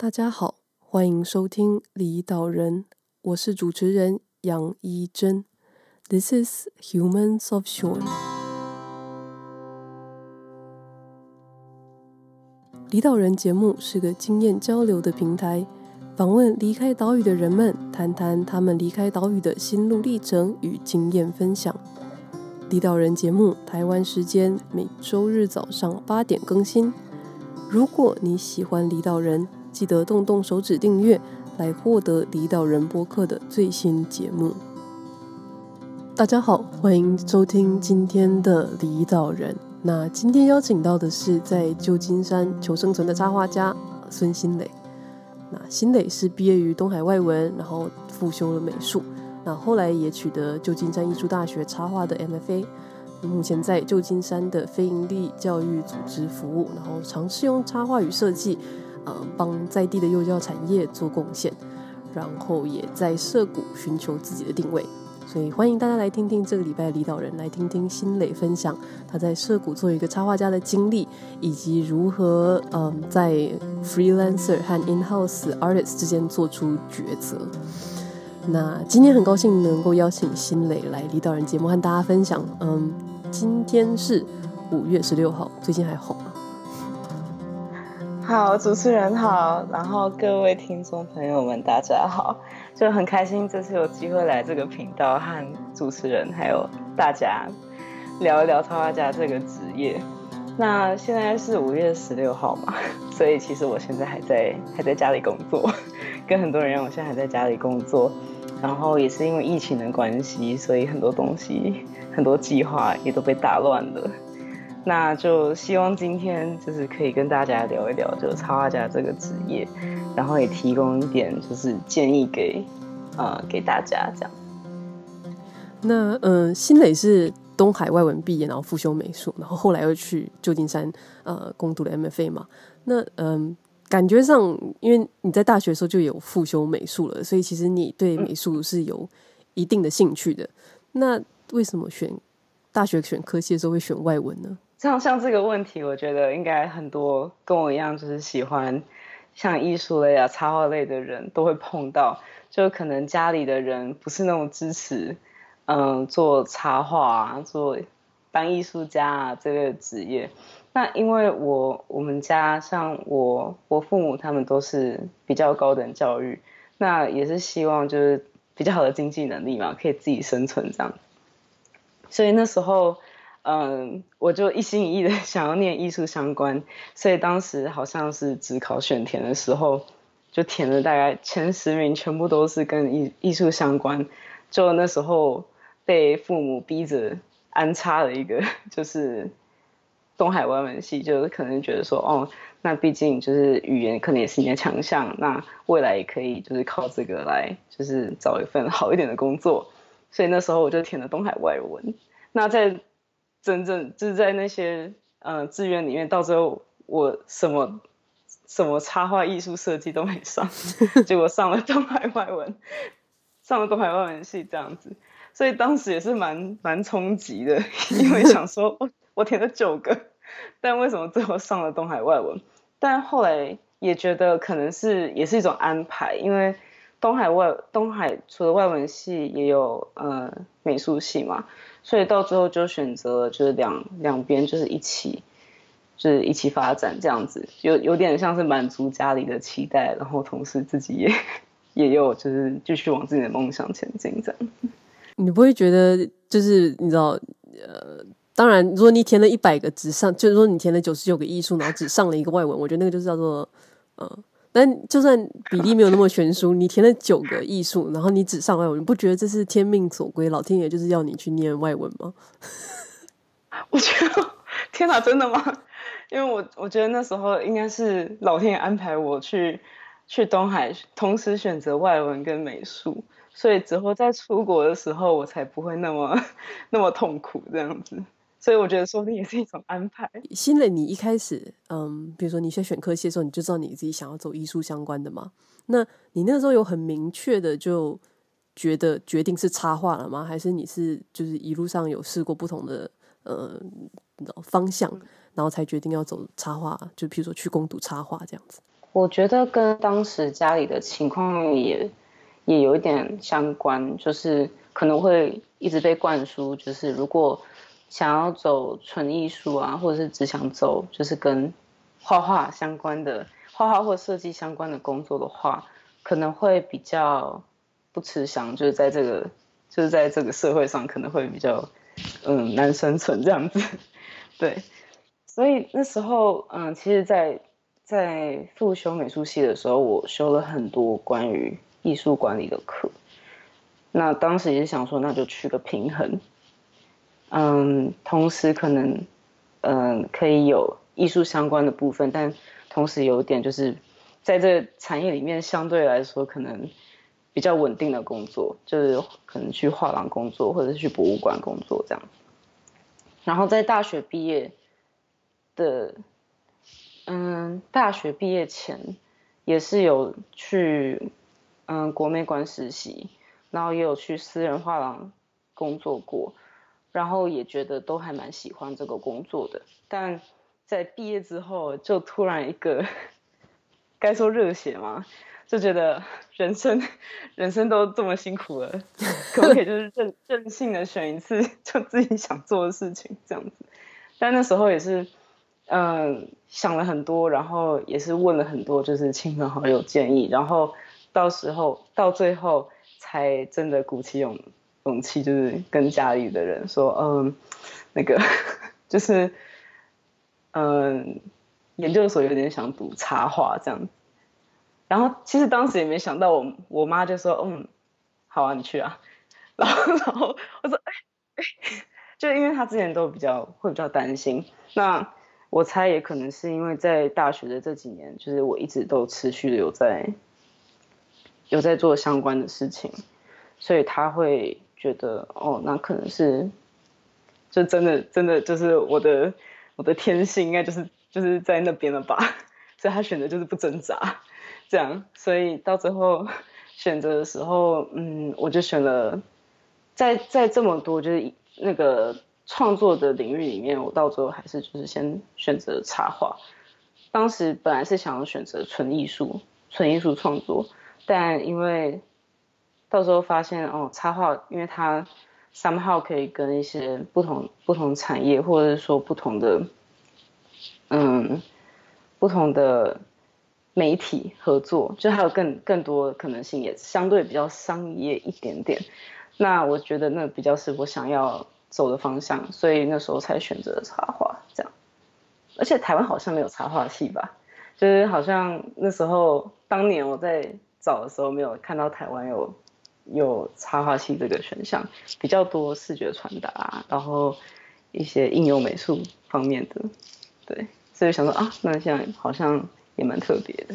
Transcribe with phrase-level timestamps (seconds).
[0.00, 2.86] 大家好，欢迎收听离岛人，
[3.20, 5.44] 我是主持人杨一真。
[6.08, 8.00] This is Humans of Shore。
[12.88, 15.66] 离岛人节目是个经验交流的平台，
[16.16, 21.78] 访问离开岛屿的人们，谈谈他们离开岛屿的心路历程与经验分享。
[22.70, 26.90] 离岛人节目，台湾时间每周日早上八点更新。
[27.68, 31.20] 如果你喜欢离岛人，记得动动手指订阅，
[31.56, 34.52] 来获得离岛人播客的最新节目。
[36.16, 39.56] 大家好，欢迎收听今天的离岛人。
[39.82, 43.74] 那今天邀请到的是在旧金山求生存的插画家
[44.10, 44.70] 孙新磊。
[45.50, 49.02] 那新磊是毕业于东海外文，然后复修了美术，
[49.44, 52.64] 那后来也取得旧金山艺术大学插画的 MFA。
[53.22, 58.58] 目前在旧金山的非营利教育组织服务，然后尝试用插画与设计。
[59.04, 61.52] 呃，帮在地的幼教产业做贡献，
[62.14, 64.84] 然后也在涩谷寻求自己的定位，
[65.26, 68.76] 所以欢迎大家来听听这个礼拜的领导人，来听听新磊分享
[69.06, 71.06] 他在涩谷做一个插画家的经历，
[71.40, 73.50] 以及如何嗯、在
[73.84, 77.38] freelancer 和 in-house artist 之间做出抉择。
[78.48, 82.42] 那今天很高兴能够邀请新磊来领导人节目和大家分享。
[82.60, 82.90] 嗯，
[83.30, 84.24] 今天是
[84.72, 86.32] 五月十六号，最近还好吗。
[88.30, 92.36] 好，主持人好，然后各位听众朋友们，大家好，
[92.76, 96.64] 就很开心这次有机会来这个频道和主持人还有
[96.96, 97.48] 大家
[98.20, 100.00] 聊一聊插画家这个职业。
[100.56, 102.72] 那现在是五月十六号嘛，
[103.10, 105.68] 所以其实我现在还在还在家里工作，
[106.24, 108.12] 跟很多人一样，我现在还在家里工作。
[108.62, 114.08] 然后也是因为疫情的关系，所以很多东西很多计划也都被打乱了。
[114.84, 119.68] 那就希望今天就是可以跟大家聊一聊，就插画家这个职业，
[120.16, 122.64] 然后也提供一点就是建议给，
[123.18, 124.30] 呃，给大家这样。
[125.82, 130.90] 那嗯，新磊是东海外文毕业，然后复修美术，然后后来又去旧金山
[131.24, 132.46] 呃攻读了 MFA 嘛。
[132.84, 133.54] 那嗯，
[133.88, 139.08] 感觉上因为你在大学的时候就有复修美术了，所以其实你对美术是有
[139.52, 140.48] 一定的兴趣的。
[140.92, 141.20] 那
[141.52, 142.10] 为什么选
[142.72, 144.56] 大学选科系的时候会选外文呢？
[144.80, 148.82] 像像这个问题，我觉得应该很多跟我一样，就是喜欢
[149.34, 152.18] 像艺术类啊、插画类的人都会碰到。
[152.48, 155.18] 就可能家里的人不是那种支持，
[155.66, 157.76] 嗯，做插画啊、做
[158.30, 160.30] 当艺术家啊这个职业。
[160.72, 166.40] 那因为我我们家像我我父母他们都是比较高等教育，
[166.78, 168.24] 那也是希望就是
[168.54, 170.94] 比较好的经济能力嘛，可以自己生存这样。
[172.08, 172.96] 所以那时候。
[173.42, 176.62] 嗯，我就一心一意的 想要念艺术相关，
[176.94, 179.86] 所以当时好像是只考选填的时候，
[180.30, 184.06] 就填了大概前十名，全部都是跟艺艺术相关。
[184.50, 185.44] 就那时候
[185.84, 187.16] 被父母逼着
[187.50, 189.30] 安插了一个， 就是
[190.18, 192.28] 东海外文系，就是可能觉得说，哦，
[192.60, 199.68] 那毕竟就是语言可能也是你的强项，那未来也可以就是靠这个来，就是找一份好一点的工作。
[200.10, 201.94] 所以那时候我就填了东海外文。
[202.32, 202.80] 那在
[203.42, 207.80] 真正就是在那些呃志愿里面，到最后我什么
[208.46, 210.48] 什么插画、艺术设计都没上，
[211.06, 212.54] 结果上了东海外文，
[213.42, 214.96] 上了东海外文系这样子，
[215.32, 217.62] 所以当时也是蛮蛮冲击的，
[217.98, 219.98] 因为想说我我填了九个，
[220.60, 222.40] 但为什么最后上了东海外文？
[222.78, 226.54] 但后来也觉得可能是也是一种安排，因为
[227.00, 230.30] 东海外东海除了外文系也有呃
[230.62, 231.46] 美术系嘛。
[231.82, 235.22] 所以到最后就选择，就是两两边就是一起，
[235.96, 241.12] 就是一起发展这样子，有有点像是满足家里的期待，然后同时自己也
[241.74, 244.50] 也有就是继续往自己的梦想前进这样。
[245.16, 247.18] 你不会觉得就是你知道，
[247.66, 248.04] 呃，
[248.34, 253.48] 当然如果你填了一百个只上，就是说你填了九十九个艺术，然后只上了一个外文，我觉得那个就是叫做，
[253.96, 254.18] 呃。
[254.52, 260.28] 但就算比例没有那么悬殊，你填了九个艺术，然后你只上外文，你不觉得这是天命所归？
[260.28, 262.12] 老天爷就是要你去念外文吗？
[263.70, 264.30] 我觉得，
[264.72, 265.42] 天哪，真的吗？
[266.10, 269.60] 因为我我觉得那时候应该是老天爷安排我去
[270.08, 276.20] 去东海，同时选择外文跟美术，所以之后在出国的时候，我才不会那么
[276.70, 278.02] 那么痛苦这样子。
[278.40, 280.10] 所以我觉得说不定也是一种安排。
[280.30, 285.32] 新磊，你一开始，嗯，比如说你在选科系的时候，你就知道你自己想要走艺术相关的吗？
[285.66, 288.00] 那你那个时候有很明确的就
[288.56, 290.24] 觉得决定是插画了吗？
[290.24, 292.90] 还是你是就是一路上有试过不同的
[293.24, 293.60] 呃
[294.42, 294.90] 方向，
[295.34, 296.80] 然后才决定要走插画？
[296.96, 298.60] 就比如说去攻读插画这样子。
[298.92, 301.88] 我觉得跟当时家里的情况也
[302.46, 307.40] 也有一点相关，就是可能会一直被灌输，就是如果
[307.90, 311.52] 想要走纯艺术啊，或者是只想走就是跟
[312.00, 315.66] 画画相关的画画或设计相关的工作的话，
[316.02, 317.42] 可能会比较
[317.92, 319.28] 不吃香，就是在这个
[319.68, 321.68] 就是在这个社会上可能会比较
[322.24, 323.60] 嗯难生存这样子，
[324.38, 324.62] 对，
[325.26, 327.40] 所以那时候嗯，其实，在
[327.84, 332.90] 在复修美术系的时候，我修了很多关于艺术管理的课。
[333.92, 336.20] 那当时也是想说，那就去个平衡，
[337.30, 339.04] 嗯，同时可能，
[339.62, 342.34] 嗯，可以有艺术相关的部分，但
[342.68, 343.76] 同时有一点就是，
[344.22, 346.68] 在这产业里面相对来说可能
[347.32, 352.02] 比较稳定的工作，就是可能去画廊工作或者是去博物馆工作这样。
[353.24, 354.52] 然后在大学毕业
[355.56, 355.94] 的。
[357.06, 358.94] 嗯，大学毕业前
[359.44, 361.10] 也是有去
[361.66, 363.08] 嗯国美馆实习，
[363.50, 365.10] 然后也有去私人画廊
[365.52, 366.34] 工作过，
[366.92, 369.62] 然后也觉得都还蛮喜欢这个工作的。
[369.88, 370.20] 但
[370.66, 372.84] 在毕业之后，就突然一个
[373.98, 375.04] 该说热血吗？
[375.46, 376.02] 就觉得
[376.32, 376.82] 人生
[377.34, 378.70] 人生都这么辛苦了，
[379.34, 383.50] 可不可以就是任任性的选一次就自己想做的事情这样子？
[384.18, 385.06] 但那时候也是。
[385.72, 390.74] 嗯，想了很多，然后也是问了很多，就是亲朋好友建议，然后
[391.12, 394.36] 到时候到最后才真的鼓起勇
[394.84, 397.34] 勇气， 就是跟家里的人说，嗯，
[397.92, 398.20] 那个
[398.88, 399.32] 就是
[400.52, 401.20] 嗯，
[401.76, 403.88] 研究所有点想读插画这样，
[404.88, 407.68] 然后其实当时也没想到我，我妈就说，嗯，
[408.28, 408.98] 好啊，你去啊，
[409.56, 410.80] 然后然后我说，
[411.34, 411.42] 哎，
[412.18, 414.44] 就因为她之前都比较会比较担心，
[414.74, 415.12] 那。
[415.50, 420.08] 我猜也可能是因为在大学的这几年，就是我一直都持续的有在
[421.48, 422.92] 有在做相关的事情，
[423.58, 426.50] 所以他会觉得哦，那可能是
[427.50, 429.32] 就真的真的就是我的
[429.76, 432.18] 我的天性应该就是就是在那边了吧，
[432.78, 434.22] 所以他选择就是不挣扎
[434.68, 436.26] 这样，所以到最后
[436.68, 439.22] 选择的时候，嗯，我就选了
[439.94, 442.16] 在在这么多就是那个。
[442.52, 446.36] 创作的领域里面，我到最后还是就是先选择插画。
[447.12, 449.40] 当时本来是想要选择纯艺术、
[449.70, 450.66] 纯艺术创作，
[451.06, 452.00] 但因为
[452.90, 455.06] 到时候发现哦，插画因为它
[455.54, 459.62] somehow 可以跟一些不同不同产业，或者是说不同的
[460.88, 461.40] 嗯
[462.18, 463.00] 不同的
[463.72, 468.82] 媒体合作，就还有更更多可能性，也相对比较商业一点点。
[469.38, 471.46] 那我觉得那比较是我想要。
[471.70, 474.72] 走的方向，所以那时候才选择插画这样。
[475.56, 477.30] 而且台湾好像没有插画系吧？
[477.76, 482.52] 就是好像那时候当年我在找的时候，没有看到台湾有
[483.12, 484.88] 有插画系这个选项，
[485.20, 487.36] 比较多视觉传达，然后
[487.92, 489.82] 一些应用美术方面的。
[490.46, 493.74] 对，所以想说啊，那现在好像也蛮特别的，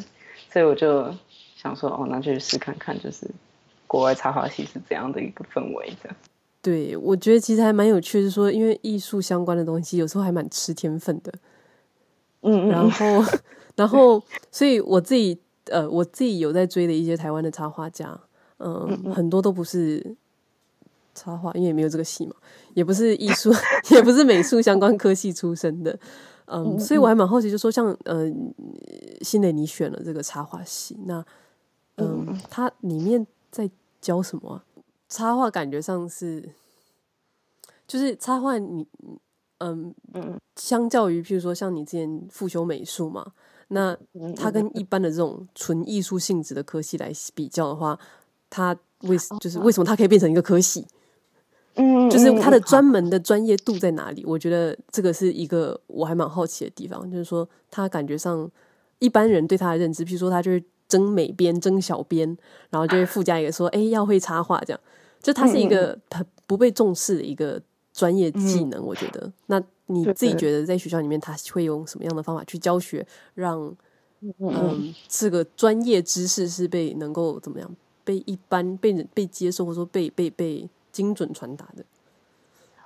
[0.51, 1.13] 所以我就
[1.55, 3.27] 想说哦，那就去试看看，就是
[3.87, 6.17] 国外插画系是怎样的一个氛围这样。
[6.61, 11.31] 对，我觉得其实还蛮有趣，是说，因为艺术相关的东西有时候还蛮吃天分的，
[12.41, 13.23] 嗯，然后，
[13.77, 14.21] 然后，
[14.51, 18.19] 所以我自己，呃，我自己有在追的一些台湾的插画家，
[18.57, 20.15] 呃、嗯，很多都不是
[21.13, 22.35] 插画，因为也没有这个系嘛，
[22.73, 23.51] 也不是艺术，
[23.91, 25.97] 也不是美术相关科系出身的，
[26.45, 28.31] 嗯，所以我还蛮好奇，就说像，呃，
[29.21, 31.25] 新蕾你选了这个插画系，那，
[31.97, 33.69] 嗯，它里面在
[34.01, 34.63] 教什么啊？
[35.07, 36.49] 插画感觉上是，
[37.87, 38.85] 就是插画你，
[39.59, 43.33] 嗯嗯，相较于譬如说像你之前复修美术嘛，
[43.69, 43.95] 那
[44.35, 47.97] 它跟一般的这种纯艺术性质的科系来比较的话，
[48.55, 50.85] 它为就是为什么他可以变成一个科系？
[51.73, 54.23] 嗯，就是他的专门的专业度在哪里？
[54.25, 58.49] 我觉得这个是一个我还蛮好奇的地方，就是说他感觉上
[58.99, 60.63] 一般人对他的认知，譬如说他就是。
[60.87, 62.37] 征美编、征小编，
[62.69, 64.79] 然后就会附加一个说：“哎、欸，要会插画。”这样，
[65.19, 67.59] 就他是一个很不被重视的一个
[67.91, 68.85] 专业技能。
[68.85, 73.75] 我觉得，那你自己觉得在学校里面，他会用什么样的方法去教学，让
[74.37, 81.83] 嗯这个专业知识是被能够怎么样被一般被被接受，或者说被被被精准传达的？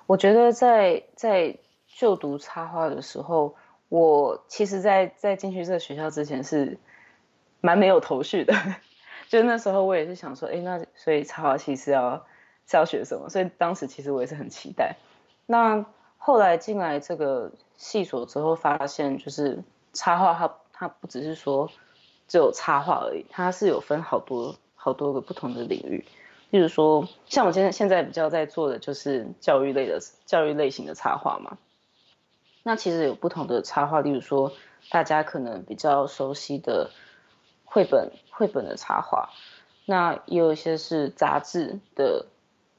[0.07, 3.53] 我觉得在在就读插画的时候，
[3.89, 6.79] 我其实在，在在进去这个学校之前是。
[7.61, 8.53] 蛮没有头绪的，
[9.27, 12.25] 就那时候我也是想说，哎，那所以插画系是要
[12.65, 13.27] 是要学什么？
[13.27, 14.95] 所以当时其实我也是很期待。
[15.45, 15.85] 那
[16.17, 19.61] 后来进来这个系所之后，发现就是
[19.91, 21.69] 插画它它不只是说
[22.29, 26.05] 只有插画而已，它是有分好多好多个不同的领域。
[26.49, 31.57] 例如说，像我现在现在比较在做的就是教育类的教育类型的插画嘛。
[32.63, 34.53] 那其实有不同的插画，例如说
[34.89, 36.91] 大家可能比较熟悉的
[37.65, 39.29] 绘本绘本的插画，
[39.85, 42.27] 那也有一些是杂志的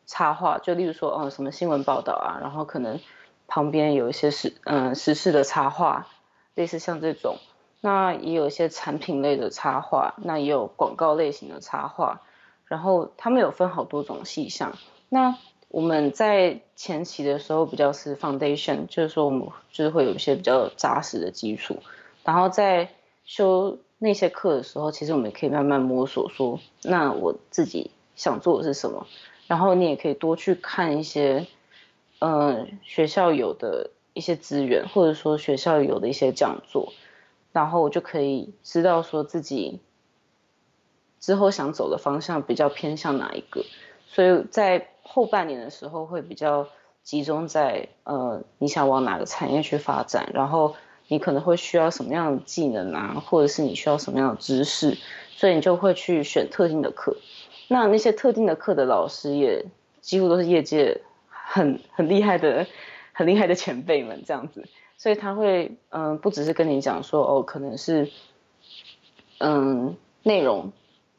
[0.06, 2.98] 插画，就例如说，嗯，什么新闻报道啊，然后可能
[3.46, 6.08] 旁边有一些时嗯时事的插画，
[6.54, 7.36] 类似像这种。
[7.80, 12.20] 那也有一些产品类的插画，那也有广告类型的插画，
[12.66, 14.76] 然后他们有分好多种细项。
[15.08, 15.36] 那
[15.68, 21.78] 我们在前期的时候比较是 foundation，就是说我们就是会有一些比较扎实的基础，
[22.24, 22.90] 然后在
[23.24, 29.06] 修那些课的时候，其实我们也可以慢慢摸索说，那我自己想做的是什么。
[29.46, 31.46] 然后你也可以多去看一些，
[32.18, 36.92] 嗯、学校有的一些资源，或者说学校有的一些讲座。
[37.52, 39.80] 然后我就可以知道说自己
[41.18, 43.64] 之后想走的方向比较偏向哪一个，
[44.06, 46.68] 所以在后半年的时候会比较
[47.02, 50.76] 集中在呃你想往哪个产业去发展，然后
[51.08, 54.96] 你可能会需要什么样的技能啊，或者是你需要什么样的知识，
[55.34, 57.16] 所以你就会去选特定的课。
[57.68, 59.66] 那那些特定的课的老师也
[60.00, 62.66] 几乎都是业界很很厉害的
[63.12, 64.68] 很厉害的前辈们这样子。
[65.00, 68.10] 所以他会，嗯，不只是跟你讲说，哦，可能是，
[69.38, 70.72] 嗯，内容，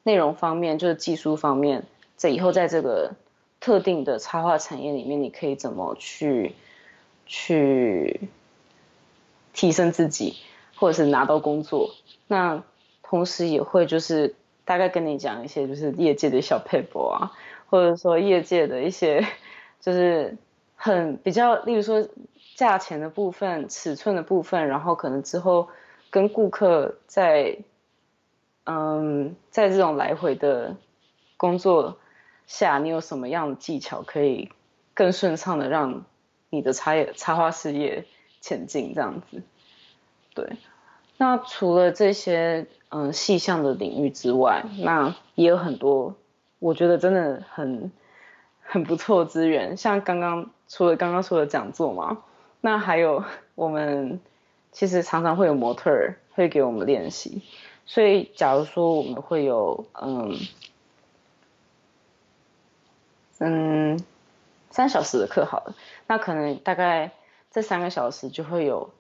[0.04, 1.84] 内容方面就是技术方面，
[2.16, 3.16] 在以后在这个
[3.60, 6.54] 特定的插画产业里面，你可以怎么去，
[7.26, 8.30] 去
[9.52, 10.36] 提升自己，
[10.76, 11.96] 或者是拿到工作。
[12.28, 12.64] 那
[13.02, 17.32] 同时也会就是大概跟你讲一些就是业界的小撇步啊，
[17.72, 19.26] 或者说业界的一些
[19.82, 20.38] 就是
[20.76, 22.08] 很比较，例如说。
[22.56, 25.70] 价钱的部分、尺寸的部分，然后可能之后
[26.10, 27.58] 跟顾客在，
[28.66, 30.76] 嗯，在这种来回的
[31.38, 31.98] 工作
[32.46, 34.52] 下，你有什么样的技巧可以
[34.94, 36.06] 更顺畅的让
[36.50, 38.06] 你的插业插花事业
[38.42, 38.94] 前进？
[38.94, 39.42] 这样子，
[40.36, 40.58] 对。
[41.18, 46.16] 那除了这些嗯细项的领域之外，那也有很多
[46.60, 47.92] 我觉得真的很
[48.62, 52.24] 很不错的资源，像刚刚除了刚刚说的讲座嘛。
[52.62, 53.24] 那还有，
[53.56, 54.20] 我们
[54.72, 57.42] 其实常常会有模特儿会给我们练习，
[57.88, 60.38] 所以假如说我们会有嗯
[63.40, 64.00] 嗯
[64.70, 65.76] 三小时的课好了，
[66.08, 67.12] 那可能大概
[67.50, 68.92] 这三个小时就会有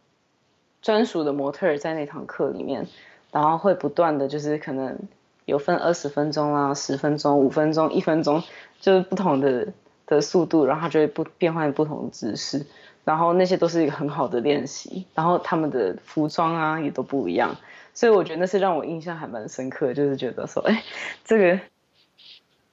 [0.82, 2.88] 专属的模特儿在那堂课里面，
[3.32, 4.98] 然后会不断的就是可能
[5.46, 8.41] 有分二十分钟啦、十分钟、五分钟、一分钟，
[8.80, 9.68] 就是不同的
[10.08, 12.65] 的速度，然后它就会不变换不同的姿势。
[13.03, 17.55] 然后那些都是一个很好的练习，然后他们的服装啊也都不一样，
[17.96, 20.84] 所以我觉得那是让我印象还蛮深刻，就是觉得说，哎，
[21.25, 21.60] 这个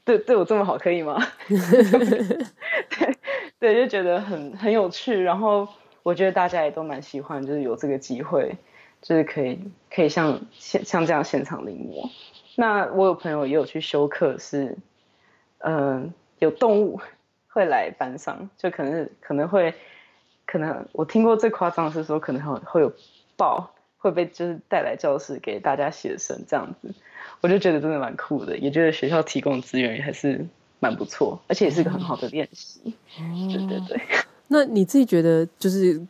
[0.04, 1.18] 对对我这么好可以吗？
[1.48, 3.16] 对
[3.58, 5.66] 对，就觉得很很有趣，然后
[6.02, 8.56] 我觉得大家也都蛮喜欢，就是有这个机会，
[9.00, 9.58] 就是可以
[9.90, 12.10] 可以像现像这样现场临摹。
[12.54, 14.76] 那我有朋友也有去修课，是
[15.58, 17.00] 嗯、有动物
[17.48, 19.72] 会来班上，就可能可能会。
[20.50, 22.90] 可能我听过最夸张的是说，可能会会有
[23.36, 26.94] 豹会被就是带来教室给大家写生这样子，
[27.42, 30.46] 我就觉得真的蛮酷的，也觉得学校提供资源还是
[30.80, 32.94] 蛮不错，而且也是个很好的练习。
[33.20, 34.00] 嗯、对对对。
[34.46, 36.00] 那你自己觉得就是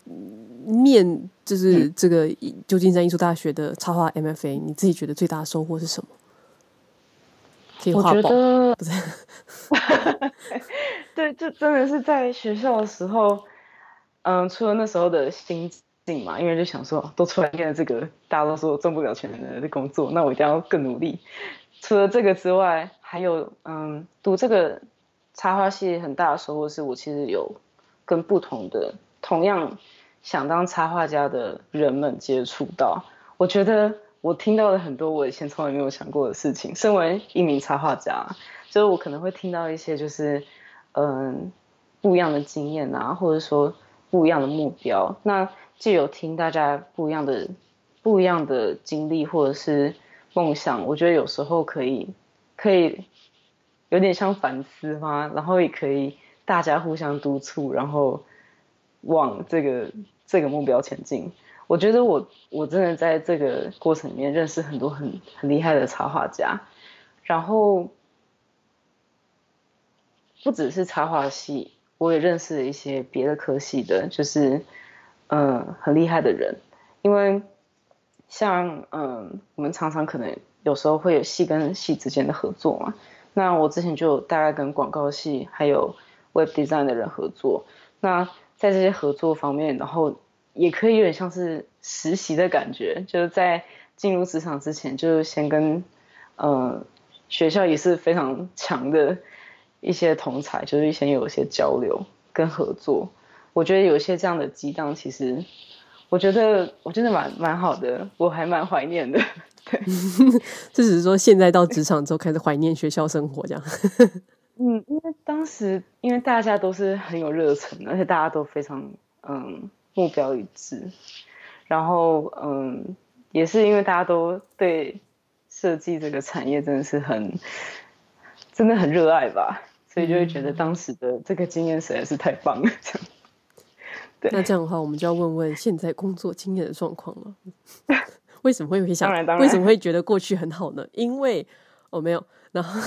[0.67, 2.29] 念就是这个
[2.69, 6.09] 旧金山艺术大学的插画 MFA，你自己觉得最大的收获是什么？
[7.83, 8.93] 可以画我觉得不是，
[11.17, 13.43] 对，就真的是在学校的时候。
[14.31, 15.71] 嗯，除了那时候的心
[16.05, 21.19] 境嘛，因为就想说，都出来念了这个，大家都说挣不了钱的工作，那我一定要更努力。
[21.81, 24.83] 除了这个之外，还有嗯，读这个
[25.33, 27.55] 插画系很大的收获是我其实有
[28.05, 29.79] 跟不同的同样
[30.23, 33.03] 想当插画家的人们接触到。
[33.39, 36.75] 我觉得我听到了很多我以前从来没有想过的事情。
[36.75, 38.27] 身为一名插画家，
[38.69, 40.45] 就是我可能会听到一些就是
[40.93, 41.51] 嗯
[42.03, 43.73] 不一样的经验啊，或者说。
[44.11, 47.49] 不一样的目标，那既有听大家不一样的、
[48.03, 49.95] 不一样的经历或者是
[50.33, 52.09] 梦想，我觉得有时候可以，
[52.57, 53.05] 可以
[53.89, 58.23] 有点像反思嘛，然后也可以大家互相督促，然后
[59.03, 59.93] 往这个
[60.27, 61.33] 这个目标前进。
[61.67, 66.63] 我觉得我我真的在这个过程里面认识很多很很厉害的插画家，
[67.23, 67.89] 然后
[70.43, 71.73] 不只是插画系。
[71.99, 74.63] 我也认识了一些别的科系的，就是，
[75.27, 76.57] 嗯，很厉害的人。
[77.03, 77.43] 因为
[78.29, 82.95] 像嗯，我们常常可能有时候会有系跟系之间的合作嘛。
[83.35, 85.95] 那我之前就大概跟广告系还有
[86.33, 87.65] Web Design 的人合作。
[88.01, 90.17] 那在这些合作方面，然后
[90.55, 93.65] 也可以有点像是实习的感觉，就是在
[93.97, 95.85] 进入职场之前，就先跟
[96.37, 96.85] 嗯
[97.29, 99.19] 学校也是非常强的
[99.81, 103.09] 一些同才，就是以前有一些交流跟合作。
[103.53, 105.45] 我觉得有一些这样的激荡，其实
[106.09, 109.21] 我觉得我真的蛮蛮好的，我还蛮怀念的。
[109.71, 109.81] 对，
[110.73, 113.63] 这只是说现在到职场之后开始怀念学校生活这样。
[114.61, 118.91] 嗯，因为当时因为大家都是很有热忱，而且大家都非常
[119.23, 120.91] 嗯目标一致，
[121.67, 122.97] 然后嗯
[123.33, 125.01] 也是因为大家都对
[125.51, 127.39] 设计这个产业真的是很
[128.53, 129.63] 真的很热爱吧，
[129.99, 133.09] 所以就会觉得当时的这个经验实在是太棒了，这样。
[134.21, 137.35] 对那这样的话，我们就要问问现在工作经验的状况了。
[138.43, 139.11] 为什么会想？
[139.39, 140.87] 为什么会觉得过去很好呢？
[140.93, 141.45] 因为
[141.91, 142.81] 哦，没有，然后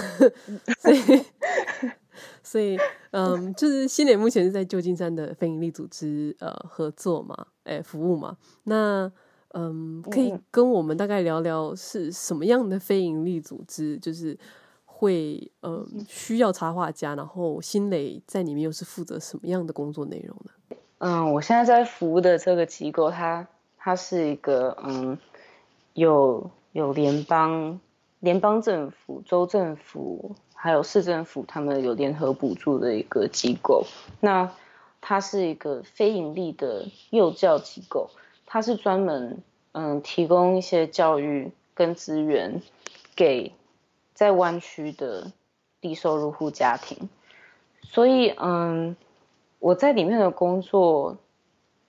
[0.80, 1.24] 所以
[2.44, 2.78] 所以
[3.12, 8.38] 嗯，就是新磊目前是在旧金山的非营利组织呃合作嘛，哎，服务嘛。
[8.64, 9.12] 那
[9.50, 13.98] 嗯，可以跟我们大概聊聊是什么样的非营利组织？
[13.98, 14.38] 就是
[15.02, 20.78] 会嗯需要插画家，然后新磊在里面又是负责什么样的工作内容呢？
[21.00, 23.48] 嗯，我现在在服务的这个机构，它
[23.80, 25.18] 它是一个嗯，
[25.96, 27.80] 有有联邦
[28.20, 33.84] 联邦政府、州政府还有市政府，他们有联合补助的一个机构。
[34.20, 34.52] 那
[35.02, 38.12] 它是一个非盈利的幼教机构，
[38.46, 39.42] 它是专门
[39.72, 42.62] 嗯提供一些教育跟资源
[43.16, 43.52] 给
[44.22, 45.32] 在湾区的
[45.82, 47.10] 低收入户家庭，
[47.82, 48.96] 所以嗯。
[49.58, 51.18] 我在里面的工作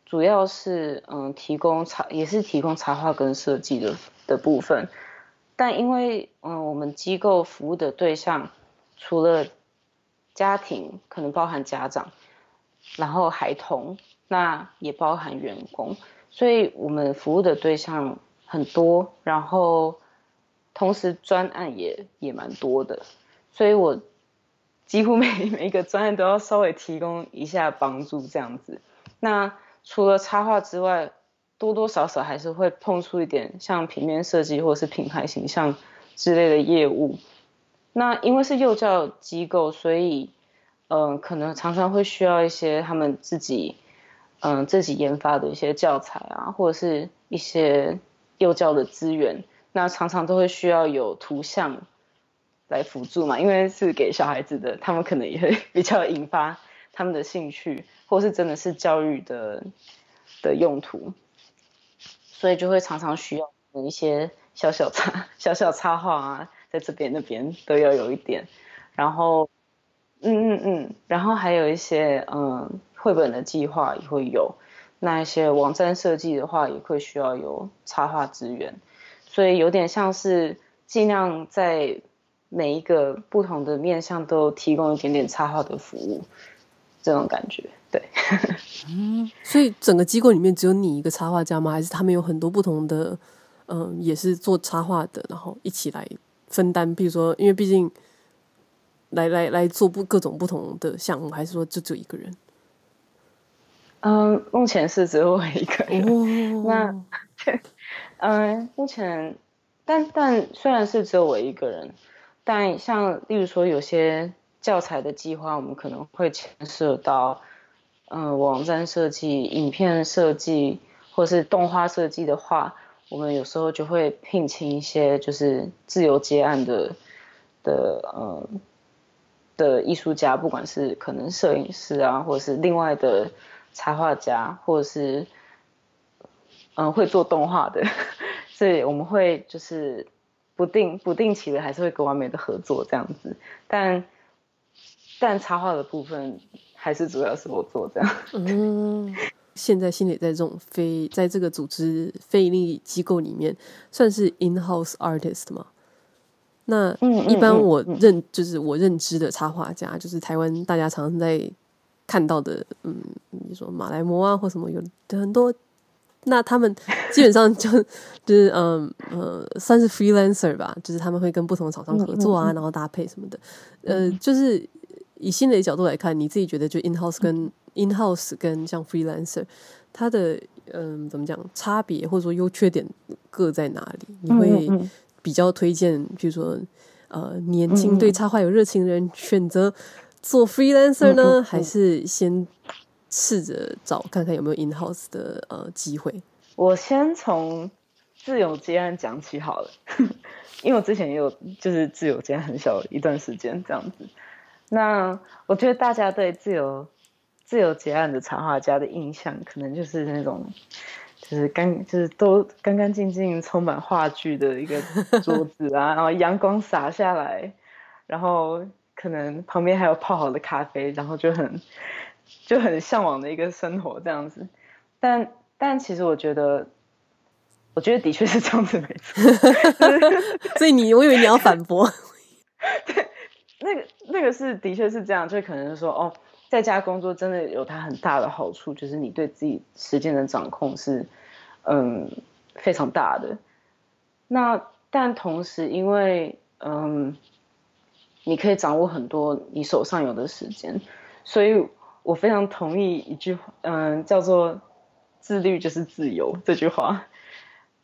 [0.05, 3.97] 主要是嗯提供插也是提供插画跟设计的
[4.27, 4.89] 的部分，
[5.57, 8.51] 但因为嗯我们机构服务的对象
[8.99, 9.47] 除了
[10.35, 12.13] 家庭可能包含家长，
[12.97, 13.97] 然后孩童，
[14.29, 15.97] 那也包含员工，
[16.31, 19.97] 所以我们服务的对象很多，然后
[20.75, 23.03] 同时专案也也蛮多的，
[23.53, 24.01] 所以我。
[24.85, 28.83] 几乎每 每一个专案都要稍微提供一下帮助这样子。
[29.21, 29.55] 那
[29.85, 31.13] 除了插画之外，
[31.57, 35.77] 多多少少还是会碰触一点像平面设计或是品牌形象
[36.15, 37.17] 之类的业务。
[37.95, 40.29] 那因为是幼教机构，所以
[40.89, 43.77] 嗯、可能常常会需要一些他们自己
[44.41, 47.99] 嗯、自己研发的一些教材啊，或者是一些
[48.37, 49.43] 幼教的资源。
[49.73, 51.83] 那常常都会需要有图像。
[52.69, 56.59] 来辅助嘛，因为是给小孩子的，他们可能也会 比较引发
[56.95, 59.63] 他们的兴趣，或是真的是教育的
[60.41, 61.13] 的用途，
[62.23, 68.49] 所以就会常常需要一些小小插 小小插画啊，在这边那边都要有一点，
[68.95, 69.51] 然后，
[70.23, 74.55] 嗯嗯嗯，然后还有一些嗯绘本的计划也会有，
[74.99, 78.77] 那一些网站设计的话也会需要有插画资源，
[79.33, 82.01] 所以有点像是尽量在。
[82.55, 86.23] 每一个不同的面向都提供一点点插画的服务，
[87.03, 88.03] 这种感觉，对。
[88.91, 91.71] 嗯，所以整个机构里面只有你一个插画家吗？
[91.73, 93.19] 还是他们有很多不同的，
[93.69, 96.07] 嗯，也是做插画的，然后一起来
[96.49, 96.95] 分担？
[96.95, 97.91] 比如说，因为毕竟
[99.09, 102.37] 来来来做不各种不同的项目，还是说就只有一个人？
[104.01, 106.03] 嗯，目前是只有我一个人。
[106.07, 106.95] 哦、那，
[108.25, 109.35] 嗯，目前，
[109.85, 111.93] 但但虽然是只有我一个人。
[112.45, 117.41] 但像例如说有些教材的计划，我们可能会牵涉到，
[118.07, 120.79] 嗯、网站设计、影片设计
[121.11, 122.77] 或是动画设计的话，
[123.09, 126.95] 我们有时候就会聘请一些就是自由接案的
[127.65, 128.49] 的呃
[129.57, 133.33] 的艺术家，不管是可能摄影师啊，或者是另外的
[133.73, 135.27] 插画家，或者是
[136.75, 137.83] 嗯、呃、会做动画的，
[138.49, 140.07] 所以我们会就是。
[140.55, 143.35] 不定不定期的还是会跟完美的合作这样子，
[143.67, 144.05] 但
[145.19, 146.39] 但插画的部分
[146.75, 148.09] 还是主要是我做这样。
[148.35, 149.13] 嗯，
[149.55, 153.57] 现在心里在这种非在这个组织非营利机构里面
[153.91, 155.67] 算是 in-house artist 吗？
[156.67, 156.95] 那
[157.27, 161.51] 一般我认、嗯嗯嗯、就是我认知的插画家，就是台湾大家常常在
[162.07, 162.95] 看到的，嗯，
[163.31, 165.53] 你说马来模啊或什么有很多。
[166.25, 166.75] 那他们
[167.13, 167.69] 基本上就
[168.25, 173.39] 就是嗯呃算是 freelancer 吧，就是他们会跟不同的厂商合作啊，然后搭配什么的。
[173.85, 174.65] 呃，就是
[175.19, 179.45] 以新磊的角度来看，你自己觉得就 in house 跟 in house 跟像 freelancer，
[179.93, 180.41] 它的
[180.73, 182.87] 嗯，怎么讲，差别或者说优缺点
[183.31, 184.15] 各在哪里？
[184.21, 184.71] 你会
[185.21, 186.57] 比较推荐，比如说，
[187.09, 189.73] 呃，年轻对插画有热情的人选择
[190.21, 192.47] 做 freelancer 呢，还是先
[193.13, 196.23] 试着找看看有没有 in house 的呃机会？
[196.57, 197.71] 我先从
[198.17, 199.71] 自由接案讲起好了，
[200.65, 204.09] 因为我之前也有就是自由接案很小一段时间这样子。
[204.71, 206.89] 那我觉得大家对自由
[207.45, 210.47] 自由结案的插画家的印象，可能就是那种
[211.17, 214.81] 就是干就是都干干净净、充满话剧的一个
[215.21, 217.53] 桌子啊， 然后阳光洒下来，
[218.07, 221.61] 然后可能旁边还有泡好的咖啡，然后就很
[222.47, 224.47] 就很向往的一个生活这样子。
[225.01, 226.67] 但但其实我觉得，
[227.75, 229.23] 我觉得的确是这样子没错。
[230.59, 231.91] 所以你我以为你要反驳。
[232.87, 233.09] 对。
[233.65, 236.13] 那个那个是的确是这样，就可能是说哦，
[236.49, 241.07] 在家工作真的有它很大的好处，就是你对自己时间的掌控是
[241.63, 242.11] 嗯
[242.57, 243.39] 非常大的。
[244.27, 247.17] 那但同时，因为嗯
[248.25, 250.81] 你可以掌握很多你手上有的时间，
[251.25, 251.65] 所以
[252.03, 254.61] 我非常同意一句话，嗯，叫做
[255.21, 257.07] “自律就是自由”这句话，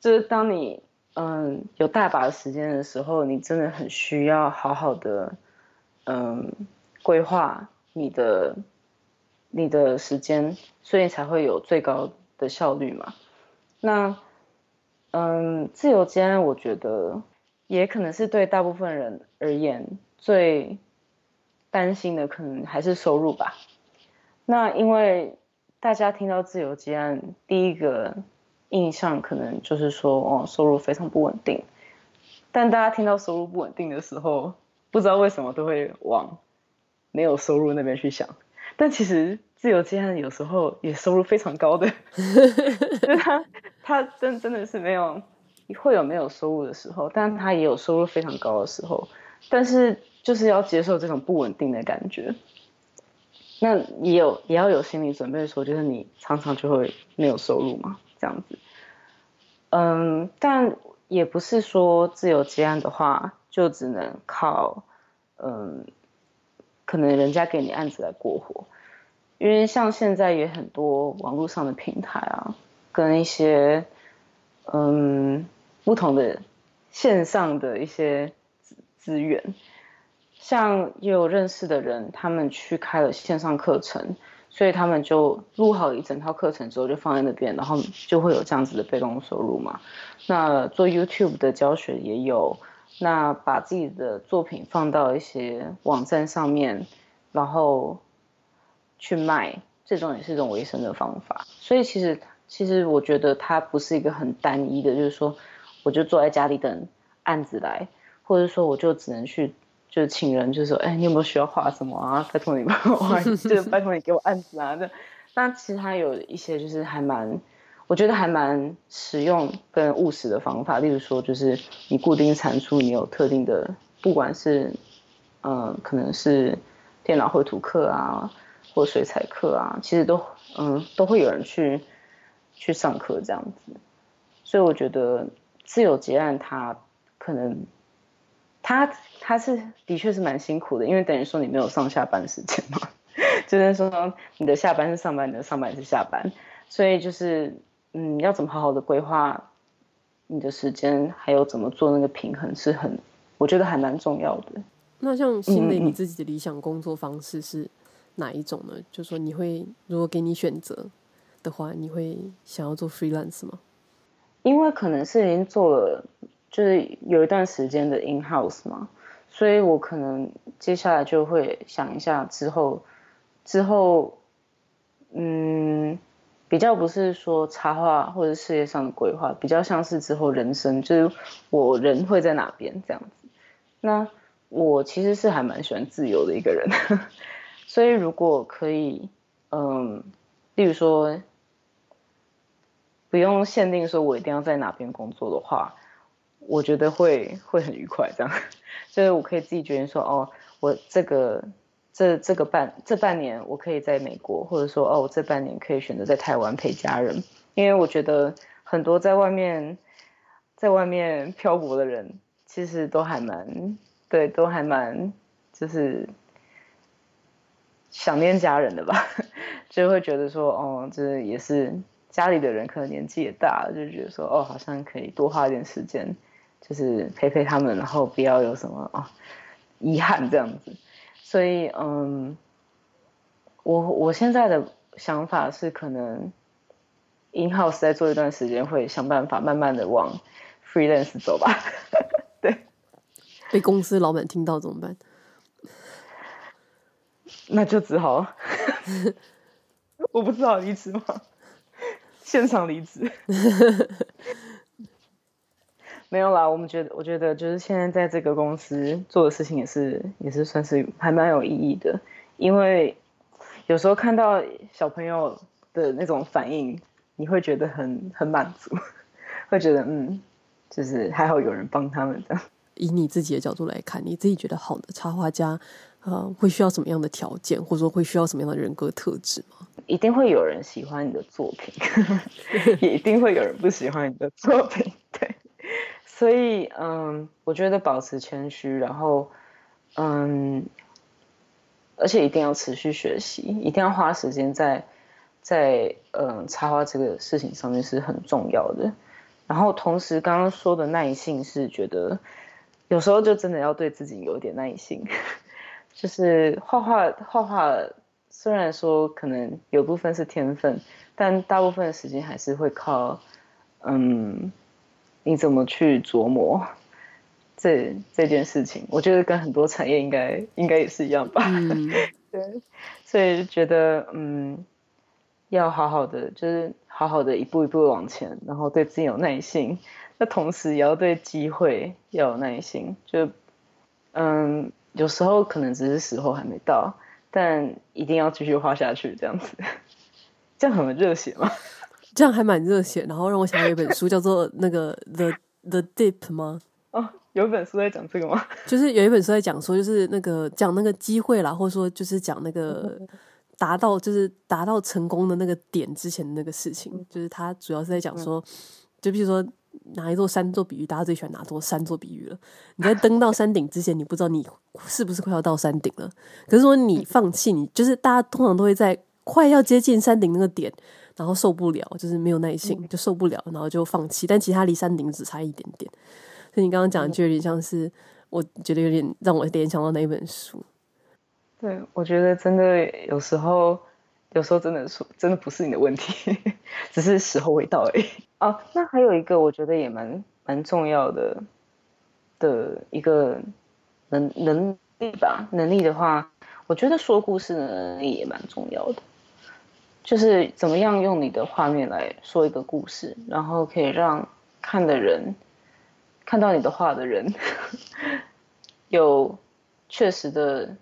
[0.00, 0.83] 就是当你
[1.14, 5.35] 嗯有大把的时间的时候，你真的很需要好好的。
[6.11, 6.52] 嗯，
[7.02, 8.57] 规划你的
[9.50, 13.12] 你的时间，所以才会有最高的效率嘛。
[13.81, 14.16] 那
[15.11, 17.20] 嗯，自由间，我觉得
[17.66, 20.78] 也可能是对大部分人而言最
[21.70, 23.54] 担心的，可能还是收入吧。
[24.50, 25.37] 那因为
[25.78, 28.16] 大家听到自由接案，第一个
[28.70, 31.64] 印象可能就是说，哦，收入非常不稳定。
[32.50, 34.54] 但大家听到收入不稳定的时候，
[34.90, 36.38] 不知道为什么都会往
[37.12, 38.26] 没有收入那边去想，
[38.78, 43.44] 但其实自由接案有时候也收入非常高的， 就是他
[43.82, 45.20] 他真真的是没有
[45.78, 49.08] 会有没有收入的时候，但他也有收入非常高的时候，
[49.50, 52.34] 但是就是要接受这种不稳定的感觉，
[53.61, 58.59] 那也有也要有心理准备说，就是你常常就会没有收入嘛，这样子，
[59.71, 60.77] 嗯，但
[61.09, 63.35] 也不是说自由接案的话。
[63.51, 64.85] 就只能靠，
[65.38, 65.87] 嗯，
[66.85, 68.66] 可能人家给你案子来过活，
[69.38, 72.55] 因为像现在也很多网络上的平台啊，
[72.92, 73.87] 跟一些，
[74.66, 75.49] 嗯，
[75.83, 76.40] 不同的
[76.92, 79.55] 线上的一些资资源，
[80.38, 84.16] 像也有认识的人，他们去开了线上课程，
[84.51, 89.81] 所以他们就录好一整套课程之后就放在那边，然后就会有这样子的被动收入嘛。
[90.27, 92.57] 那做 YouTube 的教学也有。
[93.01, 96.87] 那把自己的作品放到一些网站上面，
[97.33, 97.98] 然后
[98.98, 101.44] 去卖，这种也是一种维生的方法。
[101.46, 105.37] 所以其实，其实我觉得它不是一个很单一的，就是说，
[105.83, 106.88] 我就坐在家里等
[107.24, 107.87] 案子来，
[108.22, 109.55] 或者说我就只能去，
[109.90, 112.29] 就是请人，就是说，哎，你有没有需要画什么啊？
[112.33, 114.74] 拜托你帮我画，就是 拜托你给我案子啊。
[114.74, 114.90] 那
[115.35, 117.40] 那其实他有一些就是还蛮。
[117.87, 123.70] 我觉得还蛮实用跟务实的方法，例如说，就是你固定产出，你有特定的，
[124.03, 124.70] 不管是，
[125.42, 126.59] 嗯，可能是
[127.03, 128.31] 电脑绘图课啊，
[128.74, 130.20] 或水彩课啊，其实都，
[130.59, 131.81] 嗯，都会有人去
[132.53, 133.72] 去上课这样子。
[134.44, 135.27] 所以我觉得
[135.64, 136.77] 自由结案，它
[137.16, 137.64] 可能，
[138.68, 142.78] 它它是的确是蛮辛苦的，因为等于说你没有上下班时间嘛，
[143.48, 146.31] 就是说你的下班是上班，你的上班是下班，
[146.68, 147.57] 所以就是。
[147.94, 149.50] 嗯，要怎么好好的规划
[150.26, 152.98] 你的时间，还有怎么做那个平衡，是很，
[153.38, 154.61] 我觉得还蛮重要的。
[155.00, 157.66] 那像心里你自己的理想工作方式是
[158.16, 158.74] 哪一种呢？
[158.76, 160.87] 嗯、就说你会如果给你选择
[161.42, 163.59] 的话，你会想要做 freelance 吗？
[164.42, 166.04] 因为可能是已经做了，
[166.50, 168.88] 就是有一段时间的 in house 嘛，
[169.30, 172.82] 所以我可能接下来就会想一下之后，
[173.44, 174.18] 之后，
[175.12, 175.98] 嗯。
[176.50, 181.14] 比较不是说插画或者事业上的规划，比较像是之后人生，就是
[181.50, 183.28] 我人会在哪边这样子。
[183.82, 184.08] 那
[184.48, 186.70] 我其实是还蛮喜欢自由的一个人，
[187.68, 189.11] 所以如果可以，
[189.50, 190.02] 嗯，
[190.54, 191.20] 例如说
[193.11, 195.74] 不用限定说我一定要在哪边工作的话，
[196.48, 198.11] 我觉得会会很愉快。
[198.16, 198.32] 这样，
[198.90, 200.30] 就是我可以自己决定说，哦，
[200.61, 201.44] 我这个。
[201.90, 209.76] 这这个半这半年，我可以在美国，或者说哦，我这半年可以选择在台湾陪家人，因为我觉得很多在外面
[210.54, 213.76] 在外面漂泊的人，其实都还蛮
[214.08, 215.12] 对，都还蛮
[215.52, 216.08] 就是
[217.90, 219.04] 想念家人的吧，
[219.68, 221.80] 就会觉得说哦，这也是
[222.11, 226.14] 家里的人可能年纪也大了，就觉得说哦，好像可以多花一点时间，
[226.61, 229.11] 就是陪陪他们，然后不要有什么啊
[229.79, 230.77] 遗憾这样子。
[231.23, 232.37] 所以嗯，
[233.62, 236.33] 我我现在的想法是，可能
[237.33, 240.21] in house 在做一段时间，会想办法慢慢的往
[240.73, 241.59] freelance 走吧。
[242.40, 242.66] 对，
[243.51, 244.97] 被公司老板听到怎么办？
[247.49, 248.27] 那就只好，
[250.12, 251.03] 我不知道离职吗？
[252.23, 253.11] 现场离职？
[256.09, 256.49] 没有啦。
[256.49, 262.01] 我们觉得，我觉得就是现在在这个公司做的事情也是也是算是还蛮有意义的，
[262.37, 262.97] 因为
[263.66, 264.42] 有时候看到
[264.73, 265.38] 小朋友
[265.73, 266.81] 的那种反应，
[267.16, 268.75] 你会觉得很很满足，
[269.51, 270.21] 会觉得嗯，
[270.71, 272.42] 就是还好有人帮他们这样。
[272.75, 275.59] 以你自己的角度来看，你自己觉得好的插画家，
[276.05, 279.66] 呃，会需要什么样的条件，或者说会需要什么样的人格特质吗？
[279.87, 281.75] 一定会有人喜欢你的作品，
[282.81, 284.92] 也一定会有人不喜欢你的作品。
[285.18, 285.35] 对，
[286.18, 289.31] 所以嗯，我觉得保持谦虚，然后
[289.94, 290.66] 嗯，
[291.96, 294.85] 而且一定要持续学习，一定要花时间在
[295.42, 298.92] 在嗯插画这个事情上面是很重要的。
[299.46, 302.18] 然后同时刚刚说的耐性是觉得。
[302.88, 305.04] 有时候就真的要对自己有点耐心，
[305.92, 307.76] 就是画画画画，
[308.31, 310.81] 虽然说可能有部分是天分，
[311.14, 313.20] 但大部分的时间还是会靠，
[313.83, 314.50] 嗯，
[315.28, 316.66] 你怎么去琢磨
[317.54, 318.86] 这这件事情。
[318.88, 321.42] 我觉得跟很多产业应该应该也是一样吧。
[321.46, 321.90] 嗯、
[322.32, 322.62] 对，
[323.04, 324.64] 所以觉得嗯，
[325.50, 329.78] 要好好的，就是好好的一步一步往前，然后对自己有耐心。
[330.16, 333.28] 那同时也要对机会要有耐心，就
[334.12, 336.94] 嗯，有时候可能只是时候还没到，
[337.30, 339.58] 但一定要继续画下去，这样子，
[340.58, 341.52] 这样很热血吗？
[342.18, 343.07] 这样还蛮热血。
[343.09, 345.33] 然后让我想到一本书，叫做那个 The
[345.70, 346.59] The Deep 吗？
[346.90, 348.44] 哦，有一本书在讲这个吗？
[348.66, 352.98] 就是有一本书在讲说，就是那个讲那个机会啦，或者说就是讲那个
[353.57, 358.42] 达到就是达到成功的那个点之前的那个事情，就是他主要是在讲说，
[359.00, 359.46] 就比如说。
[359.94, 362.37] 拿一座山做比喻，大家最喜欢拿座山做比喻了。
[362.76, 364.44] 你在登到山顶之前，你不知道你
[364.87, 366.11] 是不是快要到山顶了。
[366.46, 370.72] 可是说你放弃，你就是大家通常都会在快要接近山顶那个点，
[371.14, 374.26] 然后受不了，就是没有耐心，就受不了，然后就放弃。
[374.26, 375.90] 但其他离山顶只差一点点。
[376.54, 377.92] 所以你刚刚讲的就有点像是，
[378.30, 380.64] 我觉得有点让我联想到那一本书。
[381.60, 383.78] 对，我觉得真的有时候。
[384.34, 386.36] 有时候真的说，真的不是你的问题，
[386.92, 388.04] 只是时候未到而已。
[388.40, 391.42] 哦，那还有一个我觉得也蛮蛮重要的
[392.38, 393.38] 的一个
[394.10, 395.48] 能能力吧。
[395.50, 396.30] 能力的话，
[396.66, 399.02] 我觉得说故事的能力也蛮重要的，
[400.09, 404.27] 就是怎么样用你的画面来说一个故事，然后可以让
[404.62, 405.35] 看的人
[406.25, 407.35] 看到你的画的人
[408.88, 409.37] 有
[409.90, 410.75] 确实的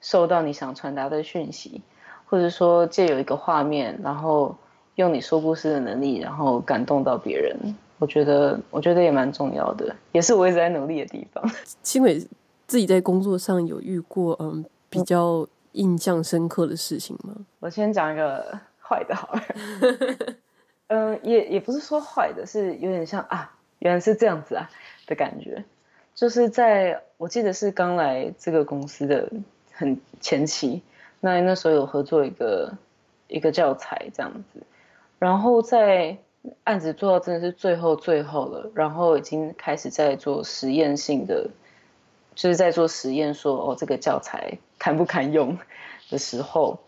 [0.00, 1.82] 收到你想传达的讯息。
[2.26, 4.54] 或者说借有一个画面，然后
[4.94, 11.42] 用你说故事的能力，然后感动到别人，我觉得我觉得也蛮重要的，也是我一直在努力的地方。
[11.82, 12.20] 轻轨
[12.68, 15.44] 自己在工作上有遇过嗯比较
[15.78, 17.34] 印象深刻的事情吗？
[17.60, 19.42] 我先讲一个坏的好了，
[20.88, 24.68] 嗯，也也不是说坏的，是有点像啊，原来是这样子啊
[25.06, 25.64] 的感觉，
[26.14, 29.30] 就是在我记得是刚来这个公司的
[29.72, 30.82] 很前期。
[31.20, 32.72] 那那时候有合作一个
[33.26, 34.62] 一个教材这样子，
[35.18, 36.16] 然后在
[36.64, 41.50] 案子做到真的是最后最后了，然后已经开始在做实验性的，
[42.38, 45.58] 就是在做实验说哦这个教材堪不堪用
[46.08, 46.78] 的时候，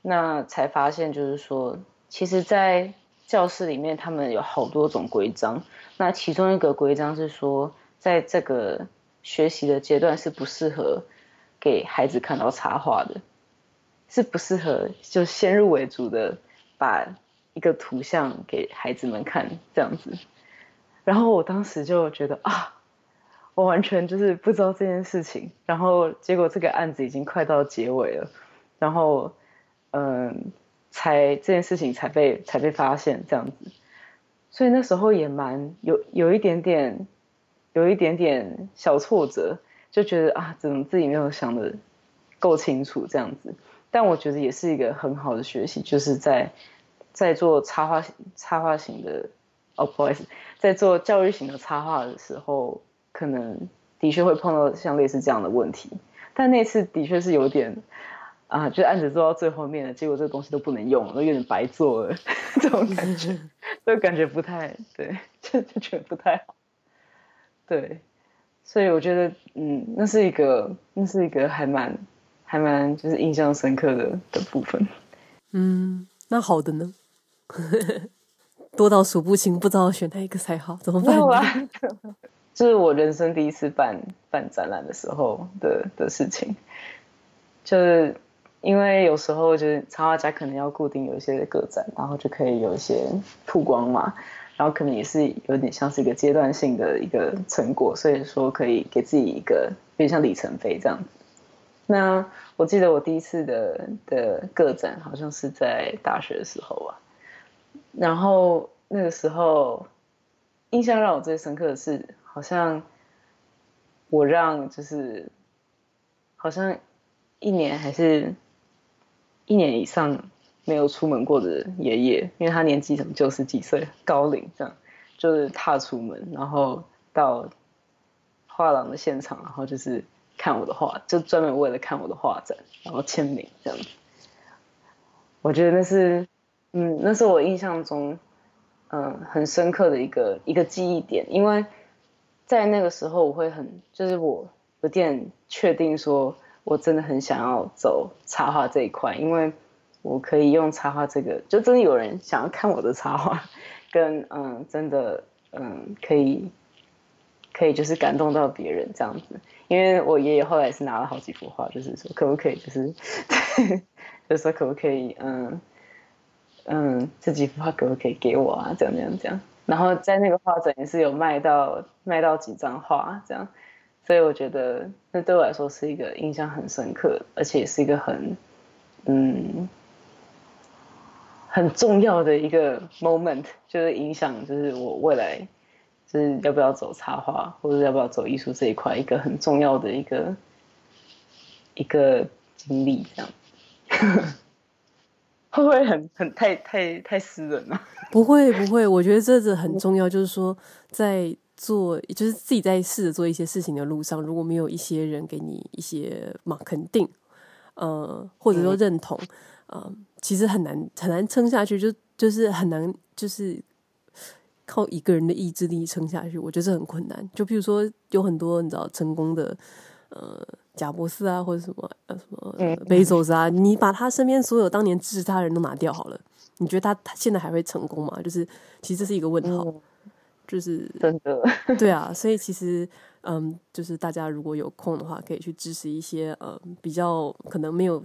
[0.00, 2.94] 那才发现就是说，其实，在
[3.26, 5.64] 教室里面他们有好多种规章，
[5.96, 8.86] 那其中一个规章是说，在这个
[9.24, 11.02] 学习的阶段是不适合
[11.58, 13.20] 给孩子看到插画的。
[14.08, 16.36] 是不适合就先入为主的
[16.76, 17.16] 把
[17.54, 20.16] 一个图像给孩子们看这样子，
[21.02, 22.74] 然后我当时就觉得啊，
[23.54, 28.30] 我完全就是不知道这件事情，然后结果这个案子已经快到结尾了，
[28.78, 29.32] 然后
[29.90, 30.52] 嗯，
[30.90, 33.70] 才这件事情才被才被发现这样子，
[34.50, 37.06] 所以那时候也蛮有有一点点
[37.74, 39.58] 有一点点小挫折，
[39.90, 41.74] 就觉得啊，怎么自己没有想的
[42.38, 43.54] 够清楚这样子。
[43.90, 46.50] 但我觉得也是一个很好的学习，就是在
[47.12, 48.02] 在做插画
[48.34, 49.28] 插画型的
[49.76, 50.24] 哦，不好意思，
[50.58, 52.80] 在做教育型的插画的时候，
[53.22, 53.68] 可能
[54.00, 55.88] 的确会碰到像类似这样的问题。
[56.34, 57.76] 但那次的确是有点
[58.48, 62.16] 啊，就案子做到最后面了，结果这个东西都不能用，都有点白做了，
[62.60, 63.38] 这种感觉，
[63.86, 66.56] 就感觉不太对，就就觉得不太好。
[67.68, 68.00] 对，
[68.64, 71.96] 所以我觉得，嗯，那是一个，那是一个还蛮
[72.44, 74.88] 还蛮就是印象深刻的的部分。
[75.52, 76.92] 嗯，那好的呢？
[78.76, 81.16] 多到数不清，不知道选哪一个才好，怎么办？
[82.52, 86.54] 啊、就是我人生第一次办办展览的时候的的事情，
[87.64, 88.14] 就是
[88.60, 93.08] 因为有时候就是插画家可能要固定有一些个展，然后就可以有一些
[93.46, 94.14] 曝光嘛，
[94.56, 100.98] 然后可能也是有点像是一个阶段性的一个成果，所以说可以给自己一个有点像里程碑这样。
[101.86, 102.24] 那
[102.56, 106.98] 我记得我第一次的的个展好像是在大学的时候啊。
[107.92, 109.86] 然后那个时候，
[110.70, 112.82] 印象让我最深刻的是，好像
[114.08, 115.30] 我让就是，
[116.36, 116.78] 好像
[117.38, 118.34] 一年还是
[119.46, 120.30] 一年以上
[120.64, 124.74] 没有出门过的爷爷，因为他年纪什么九十几岁高龄这样，
[125.18, 127.50] 就是踏出门，然后到
[128.46, 130.04] 画廊的现场，然后就是
[130.38, 133.78] 看我的画，就专门为了看我的画展，然后签名这样。
[135.42, 136.26] 我觉得那是。
[136.74, 138.18] 嗯，那是我印象中，
[138.88, 141.66] 嗯，很深刻的一个一个记忆点，因为
[142.52, 144.46] 在那个时候，我会很，就是我
[144.82, 149.54] 有点确定说，我真的很想要走插画这一块，因为
[150.02, 153.44] 我可以用插画这个，就真的有人想要看我的插画，
[153.90, 156.50] 跟嗯，真的嗯，可以
[157.54, 162.92] 可以就是感动到别人这样子，因为我爷爷后来是拿了好几幅画，就是说可不可以，就是
[163.56, 163.78] 对，
[164.28, 165.58] 就是说可不可以，嗯。
[166.64, 168.76] 嗯，这几幅画可不可以给我啊？
[168.78, 173.48] 这样这样这样，然后在那个画展也是有卖到卖到几张画这样，
[174.06, 178.36] 所以我觉得那对我来说是一个印象很深刻，而且是一个很
[179.04, 179.68] 嗯
[181.48, 185.46] 很重要的一个 moment，就是影响就是我未来
[186.08, 190.36] 就是要不要走插画或者要不要走艺术这一块一个很重要的一个
[191.74, 193.30] 一个经历这样。
[195.52, 197.80] 会不会很很太太太私人了？
[198.10, 200.56] 不会不会，我觉得这个很重要，就是说
[200.90, 207.06] 在做，就是自己在试着做一些事情的路上，如果没有一些人给你一些嘛肯定，
[207.74, 209.18] 呃，或者说认同，
[209.68, 213.62] 嗯、其实很难很难撑下去，就就是很难，就是
[214.64, 217.30] 靠一个人的意志力撑下去，我觉得这很困难。
[217.34, 219.54] 就比如说有很多你知道成功的，
[220.08, 220.46] 呃。
[220.74, 226.20] 贾博士啊，或者什么呃什么贝佐斯啊，你把他身边所有当年支持他的人都拿掉好了，
[226.58, 228.20] 你觉得他他现在还会成功吗？
[228.22, 228.46] 就是
[228.80, 229.72] 其实这是一个问号，
[230.46, 231.42] 就是真的
[231.78, 232.88] 对啊， 所以其实
[233.22, 238.02] 嗯，就是大家如果有空的话，可以去支持一些呃比较可能没有。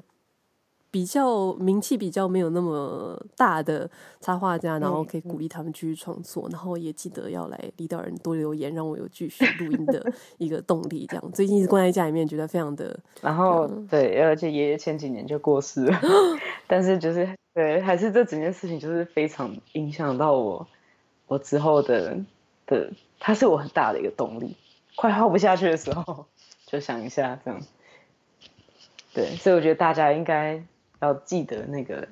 [0.89, 3.89] 比较名气比较没有那么大的
[4.21, 11.05] 插画家，然后可以鼓励他们继续创作，然后也记得要来离岛人多留言，让我有继续录音的一个动力。
[11.07, 15.99] 这样最近一直关在家里面，觉得非常的 然后、嗯、对，而且爷爷前几年就过世了，
[16.67, 20.67] 但是就是对，还是这整件事情就是非常影响到我，
[21.27, 22.17] 我之后的
[22.65, 24.55] 的，他是我很大的一个动力。
[24.95, 26.25] 快耗不下去的时候，
[26.65, 27.61] 就想一下这样。
[29.13, 30.63] 对，所以我觉得大家应该。
[30.99, 32.07] 要记得那个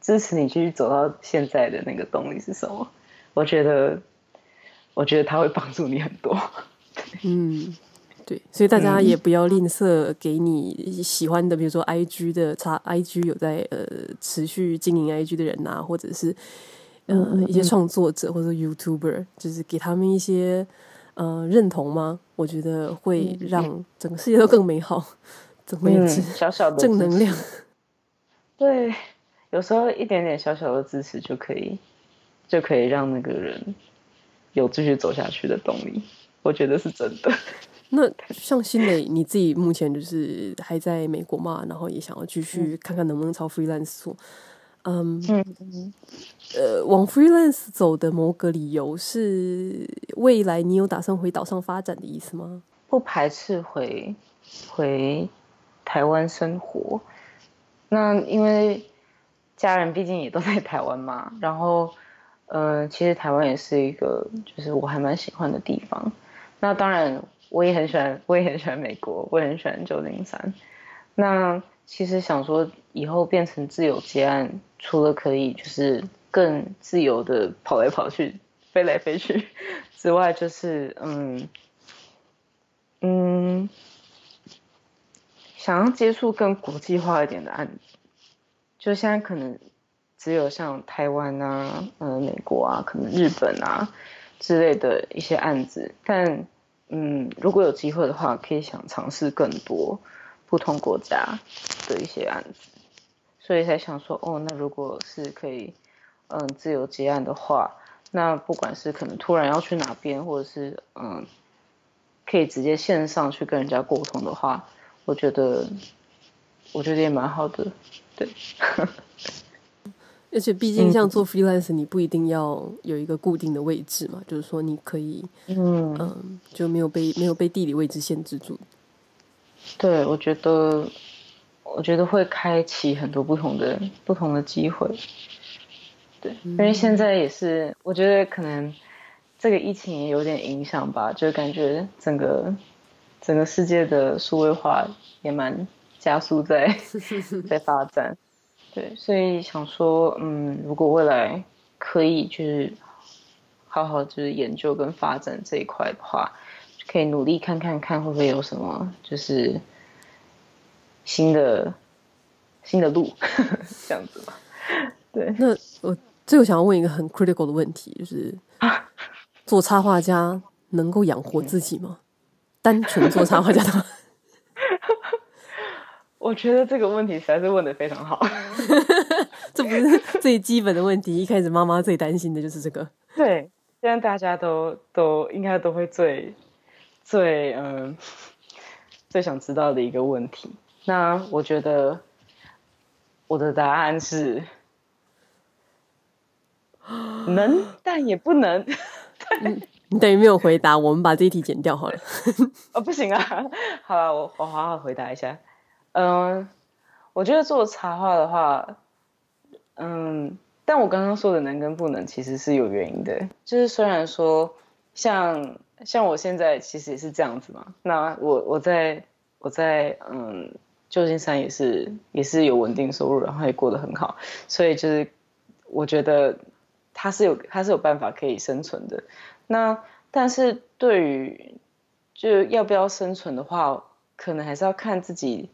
[0.00, 2.88] 支持你继续走到现在的那个动力是什么？
[3.34, 4.00] 我觉得，
[4.94, 6.36] 我觉得他会帮助你很多。
[7.22, 7.76] 嗯，
[8.26, 13.86] 对，所以大家也不要吝啬给你喜欢的，比如说 IG 的，他 IG 有在呃
[14.20, 16.34] 持续经营 IG 的人啊，或者是
[17.06, 20.66] 呃一些创作者或者 YouTuber，就是给他们一些
[21.14, 22.18] 呃认同吗？
[22.34, 25.04] 我觉得会让整个世界都更美好。
[25.64, 26.08] 怎么样？
[26.08, 27.34] 小小的正能量。
[28.58, 28.92] 对，
[29.50, 31.78] 有时候一点点小小的支持就可以，
[32.48, 33.74] 就可以让那个人
[34.52, 36.02] 有继续走下去的动力。
[36.42, 37.32] 我觉得是真的。
[37.90, 41.64] 那像新磊，你自己目前就是还在美国嘛？
[41.68, 44.14] 然后也想要继续看看能不能朝 freelance 做。
[44.82, 45.92] 嗯嗯
[46.56, 52.62] 呃，往 freelance 走的某个理由是未来你有打算回岛上发展的意思吗？
[52.88, 54.14] 不排斥回
[54.68, 55.28] 回
[55.84, 57.00] 台湾生活。
[57.88, 58.84] 那因为
[59.56, 61.94] 家人毕竟也都在台湾嘛，然后，
[62.46, 66.12] 呃，其实台湾也是一个就是我还蛮喜欢的地方。
[66.60, 70.52] 那当然，我也很喜欢，我也很喜欢美国，我也很喜欢九零三。
[71.14, 78.36] 那其实想说，以后变成自由接案，除了可以就是更自由的跑来跑去、
[78.72, 79.48] 飞来飞去
[79.96, 81.48] 之外，就是嗯
[83.00, 83.68] 嗯。
[85.58, 87.98] 想要接触更国际化一点的案子，
[88.78, 89.58] 就现在可能
[90.16, 93.92] 只有像台湾啊、呃美国啊、可能日本啊
[94.38, 96.46] 之类的一些案子，但
[96.86, 99.98] 嗯，如果有机会的话，可以想尝试更多
[100.46, 101.40] 不同国家
[101.88, 102.70] 的一些案子，
[103.40, 105.74] 所以才想说，哦，那如果是可以
[106.28, 107.74] 嗯自由接案的话，
[108.12, 111.26] 那不管是可能突然要去哪边，或者是嗯
[112.24, 114.68] 可以直接线上去跟人家沟通的话。
[115.08, 115.66] 我觉得，
[116.70, 117.66] 我觉得也蛮好的，
[118.14, 118.28] 对。
[120.30, 128.60] 而且毕竟像做 freelance，你不一定要有一个固定的位置嘛，嗯、就是说你可以，嗯嗯，就没有被没有被地理位置限制住。
[129.78, 130.86] 对，我觉得，
[131.62, 134.94] 我觉得会开启很多不同的不同的机会。
[136.20, 138.74] 对，嗯、因为现在也是，我觉得可能
[139.38, 142.54] 这个疫情也有点影响吧，就感觉整个。
[143.28, 144.88] 整个世界的数位化
[145.20, 145.68] 也蛮
[145.98, 146.74] 加速在
[147.46, 148.16] 在发展，
[148.72, 151.44] 对，所以想说，嗯，如果未来
[151.76, 152.72] 可以就是
[153.68, 156.32] 好好就是研究跟发展这一块的话，
[156.86, 159.60] 可以努力看看看会不会有什么就是
[161.04, 161.74] 新的
[162.64, 163.12] 新的路
[163.86, 164.32] 这样子吧。
[165.12, 165.48] 对，那
[165.82, 165.94] 我
[166.26, 168.34] 最后想要问一个很 critical 的问题，就是
[169.44, 171.98] 做插画家能够养活自己吗？
[172.60, 173.84] 单纯做插画家的话，
[176.18, 178.20] 我觉得这个问题实在是问的非常好。
[179.54, 182.88] 这不是最基本的问题，一开始妈妈最担心的就是这个。
[183.16, 183.50] 对，
[183.80, 186.34] 现在大家都都应该都会最
[187.02, 187.96] 最嗯、呃、
[189.08, 190.50] 最想知道的一个问题。
[190.84, 192.00] 那我觉得
[193.26, 194.42] 我的答案是
[197.26, 198.64] 能，但也不能。
[198.64, 201.98] 对你等于没有回答，我们把这一题剪掉好了。
[202.74, 203.20] 哦，不行啊！
[203.84, 205.38] 好了，我我好好回答一下。
[205.92, 206.48] 嗯，
[207.12, 208.76] 我觉得做插画的话，
[209.76, 213.28] 嗯，但我刚刚说的能跟不能其实是有原因的。
[213.44, 214.54] 就是虽然说
[214.94, 219.04] 像像我现在其实也是这样子嘛，那我我在
[219.38, 220.52] 我在嗯
[220.90, 224.16] 旧金山也是也是有稳定收入，然后也过得很好，
[224.46, 225.10] 所以就是
[225.64, 226.36] 我觉得
[226.92, 229.02] 他是有他是有办法可以生存的。
[229.48, 229.82] 那
[230.12, 231.56] 但是对于
[232.14, 233.82] 就要不要生存的话，
[234.14, 235.48] 可能还是要看自己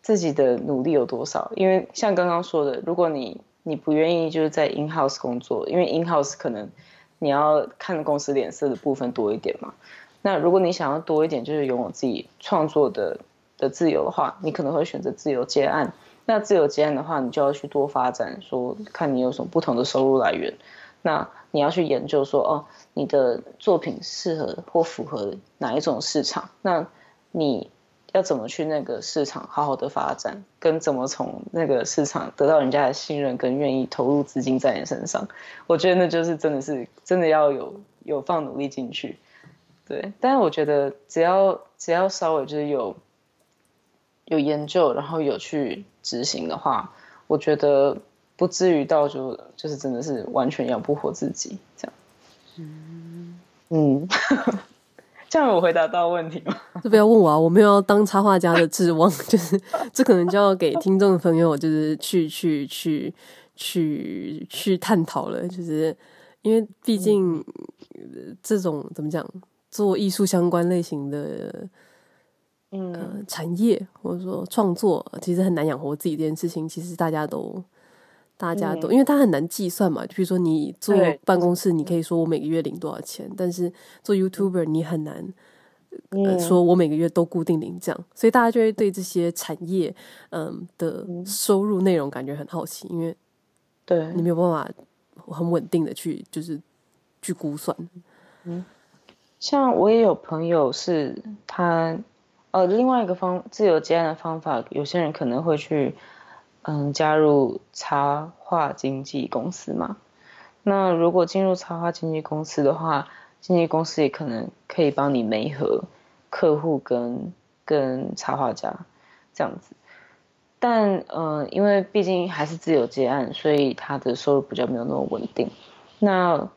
[0.00, 1.52] 自己的努力有多少。
[1.54, 6.70] 因为像刚刚说的，如果你你不愿意就是在 in house 工作，因为 in house 可能
[7.18, 9.74] 你要看公司脸色的部分多一点嘛。
[10.22, 13.20] 那如果你想要多一点，就是拥有自己创作的
[13.56, 15.92] 的自由的话，你可能会选择自由接案。
[16.26, 20.54] 那自由接案的话，你就要去多发展，说看你有什么不同的收入来源。
[21.00, 22.64] 那你要去研究说，哦，
[22.98, 26.50] 你的作品适合或符合哪一种市场？
[26.62, 26.84] 那
[27.30, 27.70] 你
[28.12, 35.28] 要怎么去那个市场好好的发展，跟怎么从那个市场得到人家的信任，跟愿意投入资金在你身上？
[35.68, 39.20] 我觉得那就是真的是真的要有有放努力进去，
[39.86, 40.12] 对。
[40.18, 42.96] 但是我觉得只要只要稍微就是有
[44.24, 46.92] 有研究，然后有去执行的话，
[47.28, 47.98] 我觉得。
[48.38, 51.92] 不至于到就就是真的是完全养不活自己这样，
[52.58, 53.38] 嗯
[53.70, 54.08] 嗯，
[55.28, 56.56] 这样我回答到问题吗？
[56.82, 59.60] 这不要问我啊，我没有要当插画家的志望， 就是
[59.92, 63.12] 这可能就要给听众的朋友就是去去去
[63.54, 65.94] 去去探讨了，就是
[66.42, 67.44] 因为毕竟
[68.42, 69.26] 这种怎么讲，
[69.70, 71.68] 做艺术相关类型的
[72.70, 77.62] 嗯、呃、产业或者说创作，其实很难养活自己这件事情，其实大家都。
[78.38, 80.06] 大家都，因为它很难计算嘛。
[80.06, 83.70] 就比如说，你做办公室，你可以说我每个月领多少钱，但是
[84.04, 85.34] 做 YouTuber 你很难，
[86.10, 88.04] 呃，说我每个月都固定领这样。
[88.14, 89.92] 所以大家就会对这些产业，
[90.30, 93.12] 嗯的收入内容感觉很好奇，因为
[93.84, 94.70] 对你没有办法
[95.26, 96.60] 很稳定的去就是
[97.20, 97.76] 去估算。
[98.44, 98.64] 嗯，
[99.40, 101.98] 像我也有朋友是他，
[102.52, 105.96] 呃，另外一个方自由接案的方法，有些人可能会去。
[106.70, 109.96] 嗯，加入插画经纪公司嘛。
[110.62, 113.08] 那如果进入插画经纪公司的话，
[113.40, 115.84] 经纪公司也可能可以帮你媒合
[116.28, 117.32] 客户跟
[117.64, 118.80] 跟插画家
[119.32, 119.74] 这样子。
[120.58, 125.48] 但嗯，因为毕竟还是自由接案，所以他的收入比较没有那么稳定。
[125.98, 126.50] 那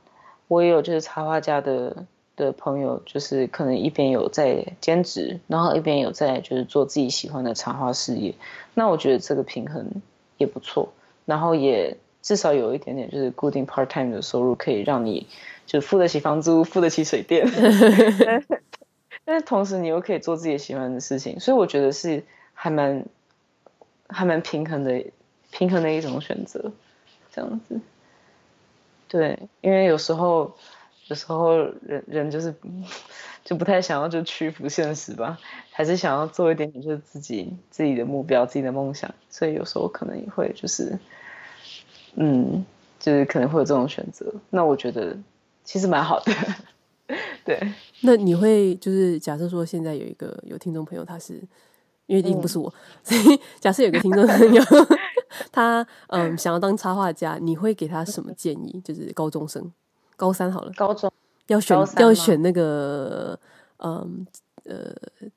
[0.49, 2.05] 我也有就是插画家的。
[2.35, 8.33] 的朋友就是可能一边有在兼职，然后一边有在就是做自己喜欢的插画事业。
[8.73, 9.89] 那我觉得这个平衡
[10.37, 10.93] 也不错，
[11.25, 15.27] 然后也至少有一点点就是固定 part time 的收入，可以让你
[15.65, 17.47] 就付得起房租，付得起水电。
[19.23, 22.23] 但是同时你又可以做自己喜欢的事情，所以我觉得是
[22.53, 23.05] 还蛮
[24.07, 25.03] 还蛮平衡的，
[25.51, 26.71] 平衡的一种选择，
[27.31, 27.79] 这样子。
[29.07, 30.55] 对，因为有时候
[31.11, 32.55] 有时候人人就是
[33.43, 35.37] 就不太想要就屈服现实吧，
[35.69, 40.97] 还是想要做一点点就是自己自己的目标、自己的梦想，所以有时候可能也会就是
[42.15, 42.65] 嗯，
[42.97, 44.33] 就是可能会有这种选择。
[44.49, 45.17] 那我觉得
[45.65, 46.31] 其实蛮好的。
[47.43, 47.59] 对，
[48.03, 51.33] 那你会就是假设说现在有一个有听众朋友，他是
[52.05, 54.63] 因为一定不是我，嗯、所以假设有个听众朋友，
[55.51, 58.79] 他嗯想要当插画家，你会给他什么建议？
[58.81, 59.69] 就是高中生，
[60.21, 61.11] 高三好了，高中
[61.47, 63.37] 要选要选那个
[63.77, 64.23] 嗯
[64.65, 64.93] 呃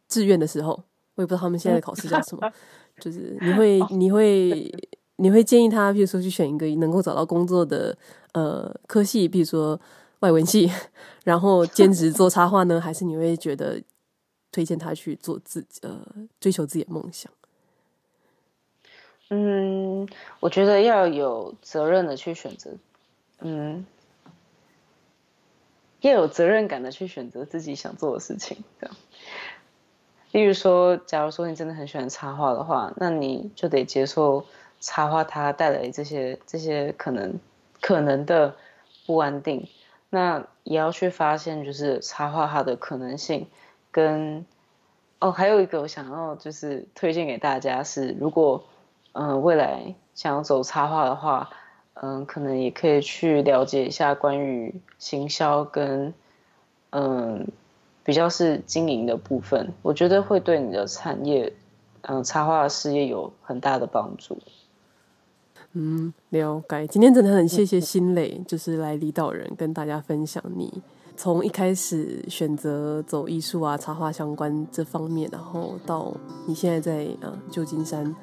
[0.07, 0.72] 志愿的时候，
[1.14, 2.53] 我也不知道他们现在的考试叫什么，
[3.01, 4.70] 就是你会你会
[5.16, 7.97] 你会建议他，比如说去选一个能够找到工作的
[8.32, 9.80] 呃科系，比如说。
[10.20, 10.70] 外文系，
[11.24, 12.80] 然后兼职做插画呢？
[12.80, 13.78] 还是你会觉得
[14.51, 16.01] 推荐他去做自己呃
[16.41, 17.30] 追求自己的梦想？
[19.28, 20.09] 嗯，
[20.41, 22.70] 我觉得要有责任的去选择，
[23.41, 23.85] 嗯，
[26.09, 28.59] 要有责任感的去选择自己想做的事情。
[28.81, 28.97] 这样，
[30.33, 34.45] 例如说，假如说你真的很喜欢插画的话，那你就得接受
[34.81, 37.39] 插画它带来这些这些可能
[37.81, 38.57] 可能的
[39.07, 39.69] 不安定。
[40.11, 43.49] 那也要去发现，就是插画它的可能性，
[43.91, 44.45] 跟
[45.19, 48.65] 哦，还有一个我想要就是推荐给大家是，如果
[49.17, 51.51] 嗯、未来想要走插画的话，
[51.95, 56.13] 嗯、呃，可能也可以去了解一下关于行销跟
[56.91, 57.47] 嗯、呃、
[58.05, 61.53] 比较是经营的部分，我觉得会对你的产业
[62.03, 64.39] 嗯、呃、插画事业有很大的帮助。
[65.73, 66.87] 嗯，了解。
[66.87, 70.73] 今天真的很谢谢心磊，就是来离岛人跟大家分享你
[71.17, 76.13] 从一开始选择走艺术啊、插画相关这方面，然后到
[76.47, 78.15] 你现在在啊旧金山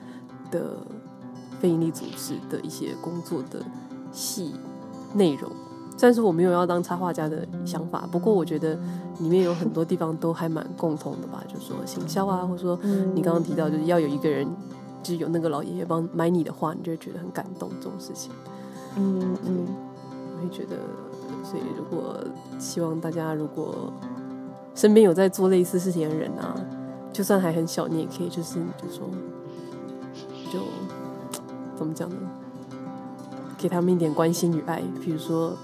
[0.50, 0.78] 的
[1.62, 3.64] 非营利组织的一些工作的
[4.12, 4.52] 细
[5.14, 5.50] 内容。
[5.98, 8.78] 虽然说我没有要当插画家的想法，不过我觉得
[9.20, 12.78] 里面有很多地方都还蛮共同的吧，就是说行销啊，或者说
[13.14, 14.48] 你刚刚提到就是要有一个人。
[15.04, 17.72] 就是有那个老爷爷帮买你的画，你就会觉得很感动。
[17.82, 18.32] 这种事情，
[18.96, 19.66] 嗯嗯，
[20.38, 20.78] 我会觉得，
[21.44, 22.16] 所以如果
[22.60, 23.92] 希望大家如果
[24.76, 26.56] 身边有在做类似事情的人啊，
[27.12, 29.10] 就算还很小，你也可以就是就说，
[30.54, 30.60] 就
[31.82, 32.16] 怎么讲呢？
[33.58, 35.58] 给他们一点关心与爱，比如说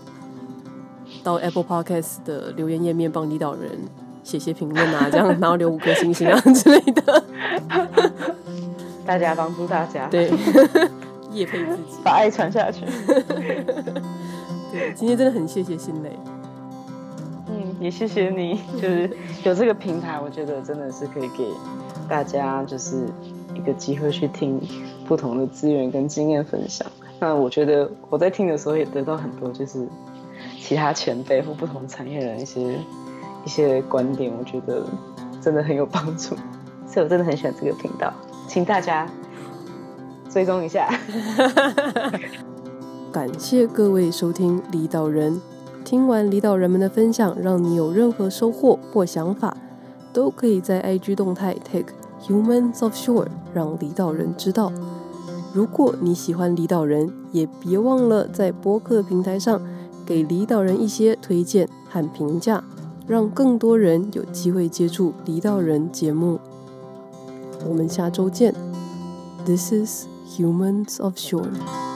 [1.23, 3.77] 到 Apple Podcast 的留言页面帮离岛人
[4.23, 7.23] 写写评论啊， 这样然后留五颗星星啊之类的。
[9.05, 10.31] 大家帮助大家，对，
[11.31, 12.83] 业配自己，把爱传下去。
[14.71, 16.17] 对，今天真的很谢谢心蕾，
[17.47, 19.09] 嗯，也谢谢你，就是
[19.43, 21.47] 有这个平台，我觉得真的是可以给
[22.09, 23.05] 大家就是
[23.55, 24.59] 一个机会去听
[25.07, 26.85] 不同的资源跟经验分享。
[27.19, 29.87] 那我觉得我在听的时候也得到很多，就是
[30.59, 32.77] 其他前辈或不同产业人一些
[33.43, 34.85] 一些观点，我觉得
[35.41, 36.35] 真的很有帮助，
[36.85, 38.13] 所以我真的很喜欢这个频道。
[38.47, 39.09] 请大家
[40.29, 40.87] 追踪一下。
[43.11, 45.41] 感谢各位收听离岛人。
[45.83, 49.55] 听完离岛人们的分享，让你有任何收获或想法，
[50.11, 51.85] 都可以在 IG 动态 tag
[52.23, 54.71] Humans of Shore，让离岛人知道。
[55.53, 59.61] 如果你喜欢离岛人，也别忘了在播客平台上
[60.05, 62.63] 给离岛人一些推荐和评价，
[63.07, 66.39] 让更多人有机会接触离岛人节目。
[67.67, 68.53] 我们下周见。
[69.45, 70.07] This is
[70.37, 71.86] Humans of Shore.